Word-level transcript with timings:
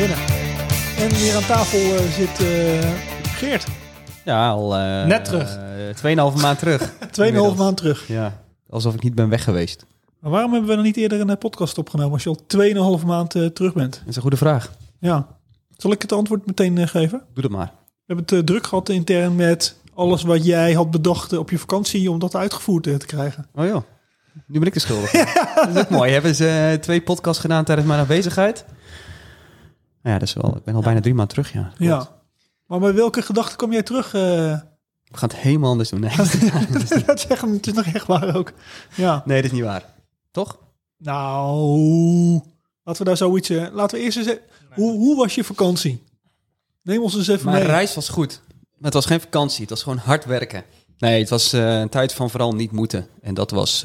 En 0.00 1.08
weer 1.08 1.34
aan 1.36 1.44
tafel 1.46 1.78
eh, 1.78 2.10
zit 2.12 2.40
eh, 2.40 2.90
Geert. 3.22 3.66
Ja, 4.24 4.48
al... 4.50 4.76
eh, 4.76 5.04
Net 5.06 5.24
terug. 5.24 5.58
Tweeënhalve 5.94 6.38
maand 6.38 6.58
terug. 6.58 6.92
Tweeënhalve 7.10 7.56
maand 7.56 7.76
terug. 7.76 8.08
Ja, 8.08 8.42
alsof 8.68 8.94
ik 8.94 9.02
niet 9.02 9.14
ben 9.14 9.28
weg 9.28 9.44
geweest. 9.44 9.86
Maar 10.20 10.30
waarom 10.30 10.52
hebben 10.52 10.70
we 10.70 10.76
nog 10.76 10.84
niet 10.84 10.96
eerder 10.96 11.20
een 11.20 11.38
podcast 11.38 11.78
opgenomen 11.78 12.12
als 12.12 12.22
je 12.22 12.28
al 12.28 12.38
tweeënhalve 12.46 13.06
maand 13.06 13.30
terug 13.30 13.72
bent? 13.72 13.92
Dat 13.98 14.08
is 14.08 14.16
een 14.16 14.22
goede 14.22 14.36
vraag. 14.36 14.70
Ja. 15.00 15.26
Zal 15.76 15.92
ik 15.92 16.02
het 16.02 16.12
antwoord 16.12 16.46
meteen 16.46 16.88
geven? 16.88 17.22
Doe 17.34 17.42
dat 17.42 17.52
maar. 17.52 17.72
We 18.06 18.14
hebben 18.14 18.36
het 18.36 18.46
druk 18.46 18.66
gehad 18.66 18.88
intern 18.88 19.36
met 19.36 19.76
alles 19.94 20.22
wat 20.22 20.44
jij 20.44 20.72
had 20.72 20.90
bedacht 20.90 21.32
op 21.38 21.50
je 21.50 21.58
vakantie 21.58 22.10
om 22.10 22.18
dat 22.18 22.34
uitgevoerd 22.34 22.82
te 22.82 23.06
krijgen. 23.06 23.46
Oh 23.54 23.66
joh, 23.66 23.82
nu 24.46 24.58
ben 24.58 24.68
ik 24.68 24.74
de 24.74 24.80
schuldige. 24.80 25.16
Dat 25.54 25.68
is 25.74 25.80
ook 25.80 25.90
mooi. 25.90 26.12
Hebben 26.12 26.34
ze 26.34 26.78
twee 26.80 27.00
podcasts 27.00 27.40
gedaan 27.40 27.64
tijdens 27.64 27.88
mijn 27.88 28.00
afwezigheid? 28.00 28.64
Ja, 30.02 30.12
dat 30.12 30.22
is 30.28 30.32
wel... 30.34 30.56
Ik 30.56 30.64
ben 30.64 30.74
al 30.74 30.80
bijna 30.82 31.00
drie 31.00 31.14
maanden 31.14 31.34
terug, 31.34 31.52
ja. 31.52 31.62
Klopt. 31.62 31.78
Ja. 31.78 32.08
Maar 32.66 32.78
bij 32.78 32.94
welke 32.94 33.22
gedachte 33.22 33.56
kwam 33.56 33.72
jij 33.72 33.82
terug? 33.82 34.06
eh? 34.06 34.20
We 35.04 35.16
gaan 35.16 35.28
het 35.28 35.38
helemaal 35.38 35.70
anders 35.70 35.88
doen. 35.88 36.00
Nee, 36.00 36.16
dat 37.06 37.20
zeggen 37.20 37.52
het 37.52 37.66
is 37.66 37.72
nog 37.72 37.86
echt 37.86 38.06
waar 38.06 38.36
ook. 38.36 38.52
Ja. 38.96 39.22
nee 39.26 39.42
dat 39.42 39.50
is 39.50 39.56
niet 39.56 39.66
waar. 39.66 39.84
Toch? 40.30 40.58
Nou, 40.96 42.40
laten 42.84 43.02
we 43.02 43.08
daar 43.08 43.16
zoiets... 43.16 43.48
eh, 43.48 43.66
laten 43.72 43.98
we 43.98 44.04
eerst 44.04 44.16
eens... 44.18 44.34
Hoe, 44.74 44.92
hoe 44.92 45.16
was 45.16 45.34
je 45.34 45.44
vakantie? 45.44 46.02
Neem 46.82 47.02
ons 47.02 47.14
eens 47.16 47.28
even 47.28 47.44
Mijn 47.44 47.58
mee. 47.62 47.66
reis 47.72 47.94
was 47.94 48.08
goed. 48.08 48.40
Maar 48.48 48.64
het 48.84 48.94
was 48.94 49.06
geen 49.06 49.20
vakantie. 49.20 49.60
Het 49.60 49.70
was 49.70 49.82
gewoon 49.82 49.98
hard 49.98 50.24
werken. 50.24 50.64
Nee, 50.98 51.20
het 51.20 51.30
was 51.30 51.52
eh, 51.52 51.80
een 51.80 51.88
tijd 51.88 52.12
van 52.12 52.30
vooral 52.30 52.52
niet 52.52 52.72
moeten. 52.72 53.06
En 53.22 53.34
dat 53.34 53.50
was, 53.50 53.82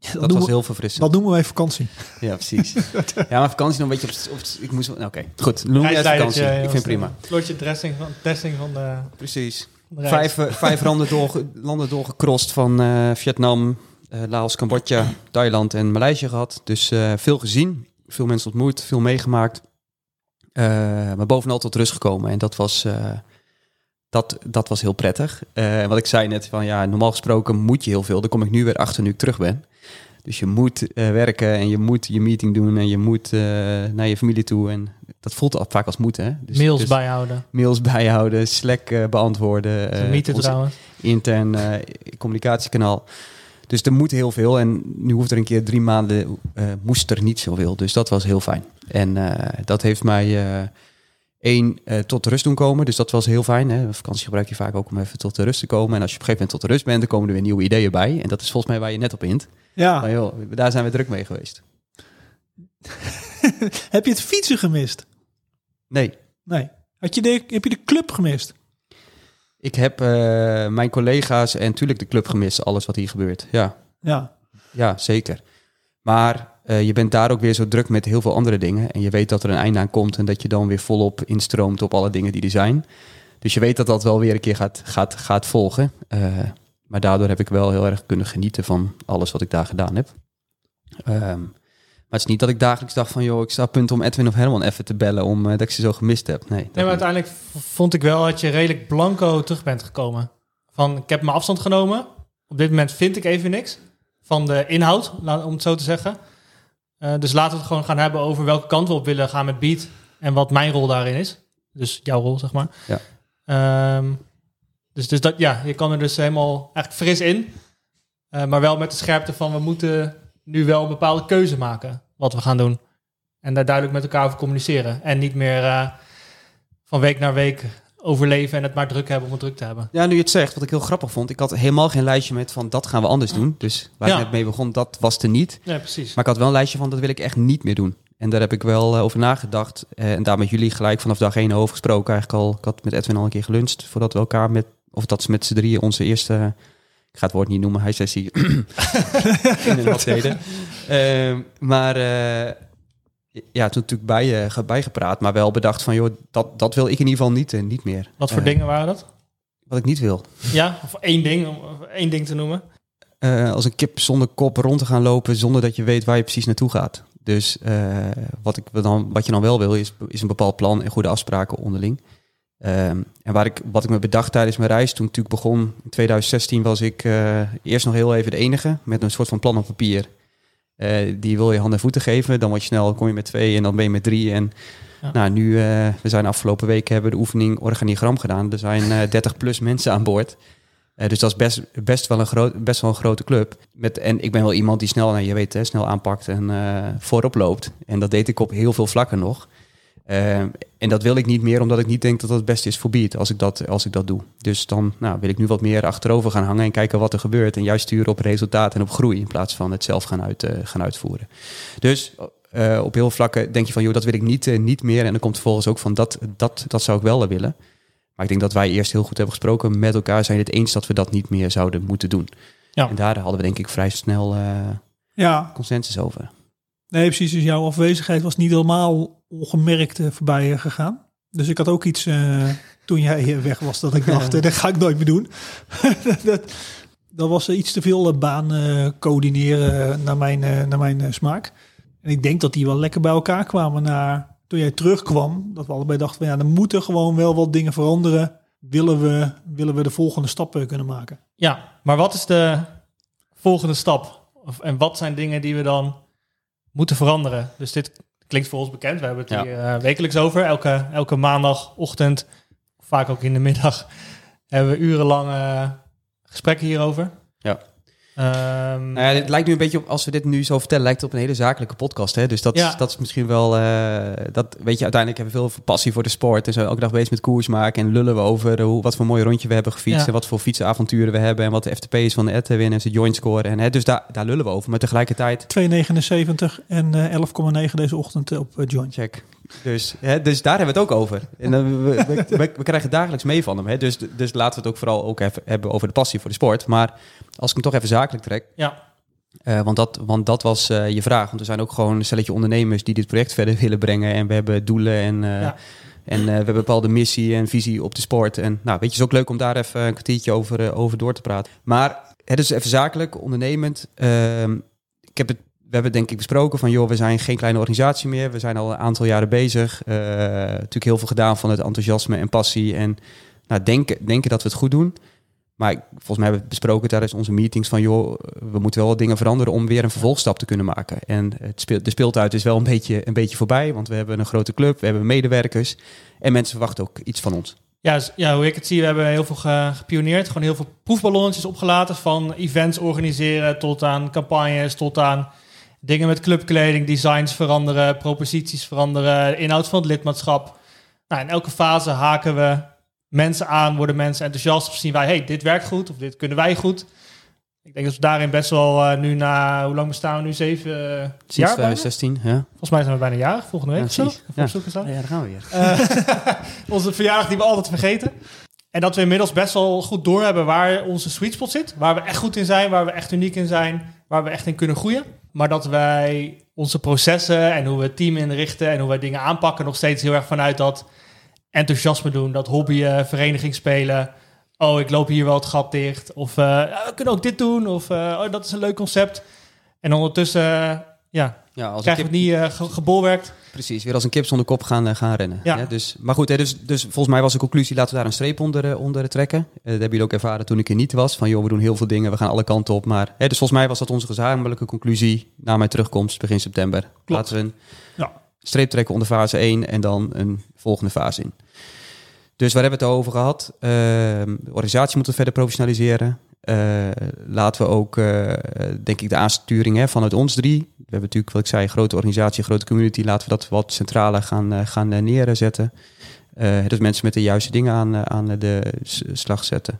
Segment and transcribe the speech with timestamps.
[0.00, 1.02] eh, dat was we- heel verfrissend.
[1.02, 1.86] Dat noemen wij vakantie.
[2.20, 2.72] Ja, precies.
[3.30, 4.36] ja, maar vakantie nog een beetje op...
[4.38, 4.88] op ik moest...
[4.88, 5.64] nou, Oké, goed.
[5.68, 6.42] Noem je het vakantie.
[6.42, 7.12] Ik vind het prima.
[7.20, 9.68] Slotje dressing van, testing van de, Precies.
[9.96, 10.10] reis.
[10.32, 13.76] Vijf, eh, vijf landen, doorge, landen doorgecrossed van eh, Vietnam,
[14.08, 16.60] eh, Laos, Cambodja, Thailand en Maleisië gehad.
[16.64, 19.60] Dus eh, veel gezien, veel mensen ontmoet, veel meegemaakt.
[20.52, 20.64] Eh,
[21.14, 22.30] maar bovenal tot rust gekomen.
[22.30, 23.10] En dat was, eh,
[24.08, 25.42] dat, dat was heel prettig.
[25.52, 28.20] Eh, wat ik zei net, van ja, normaal gesproken moet je heel veel.
[28.20, 29.64] Daar kom ik nu weer achter nu ik terug ben.
[30.28, 33.40] Dus je moet eh, werken en je moet je meeting doen en je moet eh,
[33.92, 34.70] naar je familie toe.
[34.70, 34.88] En
[35.20, 36.24] dat voelt al vaak als moeten.
[36.24, 36.32] Hè?
[36.40, 37.44] Dus, Mails dus bijhouden.
[37.50, 39.90] mails bijhouden, Slack eh, beantwoorden.
[40.12, 40.74] onze trouwens.
[41.00, 41.56] intern
[42.18, 43.04] communicatiekanaal.
[43.66, 44.58] Dus er moet heel veel.
[44.58, 46.38] En nu hoeft er een keer drie maanden,
[46.82, 47.76] moest er niet zoveel.
[47.76, 48.64] Dus dat was heel fijn.
[48.88, 49.16] En
[49.64, 50.26] dat heeft mij
[51.40, 52.84] één eh, tot rust doen komen.
[52.84, 53.70] Dus dat was heel fijn.
[53.70, 53.92] Hè.
[53.92, 55.96] Vakantie gebruik je vaak ook om even tot de rust te komen.
[55.96, 57.42] En als je op een gegeven moment tot de rust bent, dan komen er weer
[57.42, 58.20] nieuwe ideeën bij.
[58.22, 59.48] En dat is volgens mij waar je net op int.
[59.74, 60.00] Ja.
[60.00, 61.62] Maar joh, daar zijn we druk mee geweest.
[63.90, 65.06] Heb je het fietsen gemist?
[65.88, 66.14] Nee,
[66.44, 66.68] Nee.
[66.98, 68.54] Had je de, heb je de club gemist?
[69.60, 70.06] ik heb eh,
[70.66, 72.64] mijn collega's en natuurlijk de club gemist.
[72.64, 73.46] Alles wat hier gebeurt.
[73.50, 73.76] Ja.
[74.00, 74.36] Ja.
[74.70, 75.40] Ja, zeker.
[76.02, 78.90] Maar eh, je bent daar ook weer zo druk met heel veel andere dingen.
[78.90, 81.24] En je weet dat er een einde aan komt en dat je dan weer volop
[81.24, 82.84] instroomt op alle dingen die er zijn.
[83.38, 85.92] Dus je weet dat dat wel weer een keer gaat, gaat, gaat volgen.
[86.08, 86.20] Eh,
[86.82, 89.96] maar daardoor heb ik wel heel erg kunnen genieten van alles wat ik daar gedaan
[89.96, 90.08] heb.
[91.04, 93.24] Ehm, maar het is niet dat ik dagelijks dacht van...
[93.24, 95.24] joh, ik sta op punt om Edwin of Herman even te bellen...
[95.24, 96.48] om eh, dat ik ze zo gemist heb.
[96.48, 96.86] Nee, maar niet.
[96.86, 97.28] uiteindelijk
[97.58, 100.30] vond ik wel dat je redelijk blanco terug bent gekomen.
[100.70, 102.06] Van, ik heb mijn afstand genomen.
[102.48, 103.78] Op dit moment vind ik even niks
[104.22, 105.12] van de inhoud,
[105.44, 106.16] om het zo te zeggen.
[106.98, 109.44] Eh, dus laten we het gewoon gaan hebben over welke kant we op willen gaan
[109.44, 109.88] met Beat.
[110.18, 111.38] En wat mijn rol daarin is.
[111.72, 112.68] Dus jouw rol, zeg maar.
[112.86, 112.98] Ja.
[113.44, 114.12] Ehm,
[114.92, 117.52] dus, dus dat, ja, je kan er dus helemaal eigenlijk fris in.
[118.28, 120.14] Eh, maar wel met de scherpte van, we moeten
[120.44, 122.02] nu wel een bepaalde keuze maken.
[122.16, 122.78] Wat we gaan doen.
[123.40, 125.02] En daar duidelijk met elkaar over communiceren.
[125.02, 125.88] En niet meer eh,
[126.84, 127.64] van week naar week
[128.02, 129.88] overleven en het maar druk hebben om het druk te hebben.
[129.92, 131.30] Ja, nu je het zegt, wat ik heel grappig vond...
[131.30, 133.54] ik had helemaal geen lijstje met van dat gaan we anders doen.
[133.58, 134.14] Dus waar Ja.
[134.16, 135.60] ik net mee begon, dat was er niet.
[135.62, 136.14] Ja, precies.
[136.14, 137.96] Maar ik had wel een lijstje van dat wil ik echt niet meer doen.
[138.18, 139.86] En daar heb ik wel eh, over nagedacht.
[139.94, 142.14] Eh, en daar met jullie gelijk vanaf dag één over gesproken.
[142.14, 143.84] Eigenlijk al, ik had met Edwin al een keer geluncht.
[143.84, 146.54] Voordat we elkaar met, of dat ze met z'n drieën onze eerste,
[147.12, 148.66] ik ga het woord niet noemen, hij sessie in
[149.66, 150.38] een deden.
[150.88, 152.52] Ehm, maar eh,
[153.52, 155.20] ja, toen natuurlijk bij, eh, bijgepraat.
[155.20, 157.84] Maar wel bedacht van, joh, dat, dat wil ik in ieder geval niet, eh, niet
[157.84, 158.10] meer.
[158.16, 159.06] Wat voor Eh, dingen waren dat?
[159.64, 160.24] Wat ik niet wil.
[160.52, 161.56] Ja, of één ding, om
[161.94, 162.62] één ding te noemen.
[163.52, 166.22] als een kip zonder kop rond te gaan lopen zonder dat je weet waar je
[166.22, 167.02] precies naartoe gaat.
[167.22, 167.58] Dus
[168.42, 171.08] wat, ik dan, wat je dan wel wil, is, is een bepaald plan en goede
[171.08, 172.00] afspraken onderling.
[172.58, 175.60] Ehm, en waar ik, wat ik me bedacht tijdens mijn reis, toen ik natuurlijk begon
[175.84, 177.04] in 2016, was ik
[177.62, 180.08] eerst nog heel even de enige met een soort van plan op papier.
[180.78, 182.40] Eh, die wil je handen en voeten geven.
[182.40, 184.32] Dan word je snel, kom je met twee en dan ben je met drie.
[184.32, 184.52] En
[185.02, 185.10] Ja.
[185.12, 188.52] nou, nu, eh, we zijn afgelopen weken hebben we de oefening organigram gedaan.
[188.52, 190.36] Er zijn eh 30 plus mensen aan boord.
[190.94, 193.56] Eh, dus dat is best, best, wel een groot, best wel een grote club.
[193.72, 196.50] Met, en ik ben wel iemand die snel, nou, je weet, hè, snel aanpakt en
[196.50, 197.70] eh, voorop loopt.
[197.86, 199.48] En dat deed ik op heel veel vlakken nog.
[200.08, 200.38] Eh,
[200.78, 202.78] en dat wil ik niet meer, omdat ik niet denk dat dat het beste is
[202.78, 204.20] voor Beat als ik dat, als ik dat doe.
[204.38, 207.18] Dus dan nou, wil ik nu wat meer achterover gaan hangen en kijken wat er
[207.18, 207.56] gebeurt.
[207.56, 210.42] En juist sturen op resultaat en op groei in plaats van het zelf gaan, uit,
[210.42, 211.28] eh, gaan uitvoeren.
[211.78, 212.14] Dus
[212.50, 215.04] eh, op heel veel vlakken denk je van, joh, dat wil ik niet, niet meer.
[215.04, 217.56] En dan komt vervolgens ook van, dat, dat, dat zou ik wel willen.
[218.14, 220.24] Maar ik denk dat wij eerst heel goed hebben gesproken met elkaar.
[220.24, 222.28] Zijn het eens dat we dat niet meer zouden moeten doen.
[222.70, 222.88] Ja.
[222.88, 224.36] En daar hadden we denk ik vrij snel
[225.14, 225.50] Ja.
[225.54, 226.30] consensus over.
[226.88, 227.32] Nee, precies.
[227.32, 231.06] Dus jouw afwezigheid was niet helemaal ongemerkt eh, voorbij eh, gegaan.
[231.30, 232.48] Dus ik had ook iets eh,
[232.84, 235.28] toen jij weg was dat ik dacht, eh, dat ga ik nooit meer doen.
[236.24, 236.52] dat,
[237.10, 238.48] dat was iets te veel baan
[238.98, 241.52] coördineren naar mijn, naar mijn smaak.
[242.02, 245.66] En ik denk dat die wel lekker bij elkaar kwamen na toen jij terugkwam, dat
[245.66, 248.32] we allebei dachten, van, ja, er moeten gewoon wel wat dingen veranderen.
[248.58, 251.18] Willen we, willen we de volgende stappen kunnen maken?
[251.34, 252.60] Ja, maar wat is de
[253.34, 254.30] volgende stap?
[254.44, 255.96] Of, en wat zijn dingen die we dan
[256.70, 257.50] moeten veranderen?
[257.58, 257.92] Dus dit
[258.28, 259.00] klinkt voor ons bekend.
[259.00, 260.44] We hebben het hier eh, wekelijks over.
[260.44, 262.26] Elke, elke maandagochtend,
[262.78, 263.86] vaak ook in de middag,
[264.46, 265.70] hebben we urenlang eh,
[266.22, 267.10] gesprekken hierover.
[267.38, 267.58] Ja.
[268.18, 270.84] Ehm, Nou ja, het lijkt nu een beetje op, als we dit nu zo vertellen,
[270.84, 272.14] lijkt het op een hele zakelijke podcast.
[272.14, 272.26] Hè?
[272.26, 272.68] Dus dat, Ja.
[272.68, 273.96] is, dat is misschien wel, eh,
[274.32, 276.46] dat weet je, uiteindelijk hebben we veel passie voor de sport.
[276.46, 278.96] En zijn we elke dag bezig met koers maken en lullen we over hoe, wat
[278.96, 280.06] voor mooi rondje we hebben gefietst Ja.
[280.06, 282.80] en wat voor fietsavonturen we hebben en wat de FTP is van de Edwin en
[282.80, 283.44] zijn joint scoren.
[283.50, 284.70] En, hè, dus daar, daar lullen we over.
[284.70, 287.14] Maar tegelijkertijd, 2,79 en eh,
[287.68, 288.94] 11,9 deze ochtend op eh, Joint.
[288.94, 289.24] check.
[289.62, 291.20] Dus, hè, dus daar hebben we het ook over.
[291.38, 293.66] En dan, we, we, we, we krijgen dagelijks mee van hem.
[293.66, 293.76] Hè?
[293.76, 296.36] Dus, dus laten we het ook vooral ook even hebben over de passie voor de
[296.36, 296.66] sport.
[296.66, 296.94] Maar
[297.36, 298.86] als ik hem toch even zakelijk trek, ja,
[299.42, 301.26] Eh, want, dat, want dat was eh, je vraag.
[301.26, 304.14] Want er zijn ook gewoon een stelletje ondernemers die dit project verder willen brengen.
[304.14, 305.54] En we hebben doelen en, eh, Ja.
[306.04, 308.38] en eh, we hebben bepaalde missie en visie op de sport.
[308.38, 310.78] En nou, weet je, het is ook leuk om daar even een kwartiertje over, eh,
[310.78, 311.52] over door te praten.
[311.62, 313.88] Maar het is even zakelijk, ondernemend.
[313.94, 314.52] Ehm,
[315.00, 315.38] ik heb het,
[315.68, 318.30] we hebben denk ik besproken van, joh, we zijn geen kleine organisatie meer.
[318.30, 319.82] We zijn al een aantal jaren bezig.
[319.84, 322.74] Eh, natuurlijk heel veel gedaan van het enthousiasme en passie.
[322.76, 322.96] En
[323.46, 324.94] nou, denken, denken dat we het goed doen.
[325.54, 328.18] Maar volgens mij hebben we besproken tijdens onze meetings van joh,
[328.52, 330.98] we moeten wel wat dingen veranderen om weer een vervolgstap te kunnen maken.
[331.06, 334.18] En het speel, de speeltuin is wel een beetje, een beetje voorbij, want we hebben
[334.18, 335.76] een grote club, we hebben medewerkers
[336.20, 337.56] en mensen verwachten ook iets van ons.
[337.80, 340.26] Ja, ja, hoe ik het zie, we hebben heel veel ge- gepioneerd.
[340.26, 341.96] Gewoon heel veel proefballonnetjes opgelaten.
[341.96, 345.28] Van events organiseren tot aan campagnes, tot aan
[345.80, 350.58] dingen met clubkleding, designs veranderen, proposities veranderen, inhoud van het lidmaatschap.
[351.08, 352.58] Nou, in elke fase haken we
[353.08, 356.36] mensen aan, worden mensen enthousiast of zien wij, hey, dit werkt goed of dit kunnen
[356.36, 356.86] wij goed.
[357.62, 360.32] Ik denk dat we daarin best wel eh, nu na, hoe lang bestaan we nu?
[360.32, 361.74] Zeven eh, Sinds jaar bijna?
[361.74, 362.44] 2016, ja.
[362.48, 364.20] Volgens mij zijn we bijna een jaar, volgende week Ja, of zo.
[364.34, 364.86] Ja.
[364.86, 365.44] ja, daar gaan we weer.
[365.50, 366.30] Eh,
[366.76, 368.12] onze verjaardag die we altijd vergeten.
[368.70, 371.74] En dat we inmiddels best wel goed doorhebben waar onze sweet spot zit.
[371.78, 374.46] Waar we echt goed in zijn, waar we echt uniek in zijn, waar we echt
[374.46, 375.04] in kunnen groeien.
[375.32, 379.20] Maar dat wij onze processen en hoe we het team inrichten en hoe wij dingen
[379.20, 380.84] aanpakken nog steeds heel erg vanuit dat
[381.50, 382.32] enthousiasme doen.
[382.32, 384.10] Dat hobbyen, vereniging spelen.
[384.56, 386.12] Oh, ik loop hier wel het gat dicht.
[386.12, 387.66] Of eh, ja, we kunnen ook dit doen.
[387.66, 389.22] Of eh, oh, dat is een leuk concept.
[389.80, 390.78] En ondertussen eh,
[391.10, 393.32] ja, Ja, als krijgen we het niet ge- gebolwerkt.
[393.52, 395.40] Precies, weer als een kip zonder kop gaan, eh, gaan rennen.
[395.44, 395.56] Ja.
[395.56, 395.64] Ja.
[395.64, 398.12] dus, maar goed, hè, dus, dus volgens mij was de conclusie, laten we daar een
[398.12, 399.38] streep onder, eh, onder trekken.
[399.38, 401.16] Eh, dat hebben jullie ook ervaren toen ik er niet was.
[401.16, 402.84] Van joh, we doen heel veel dingen, we gaan alle kanten op.
[402.86, 406.90] Maar, hè, dus volgens mij was dat onze gezamenlijke conclusie na mijn terugkomst begin september.
[407.06, 407.52] Laten we een
[407.96, 408.12] Ja.
[408.42, 411.32] streep trekken onder fase 1 en dan een volgende fase in.
[412.36, 413.52] Dus waar hebben we het over gehad?
[413.60, 416.18] Ehm, de organisatie moeten we verder professionaliseren.
[417.26, 417.94] Laten we ook,
[418.84, 420.72] denk ik, de aansturing hè, vanuit ons drie.
[420.88, 423.02] We hebben natuurlijk, wat ik zei, grote organisatie, grote community.
[423.02, 425.72] Laten we dat wat centraler gaan, eh, gaan eh, neerzetten.
[426.66, 428.72] Dus mensen met de juiste dingen aan, aan de
[429.12, 429.78] slag zetten.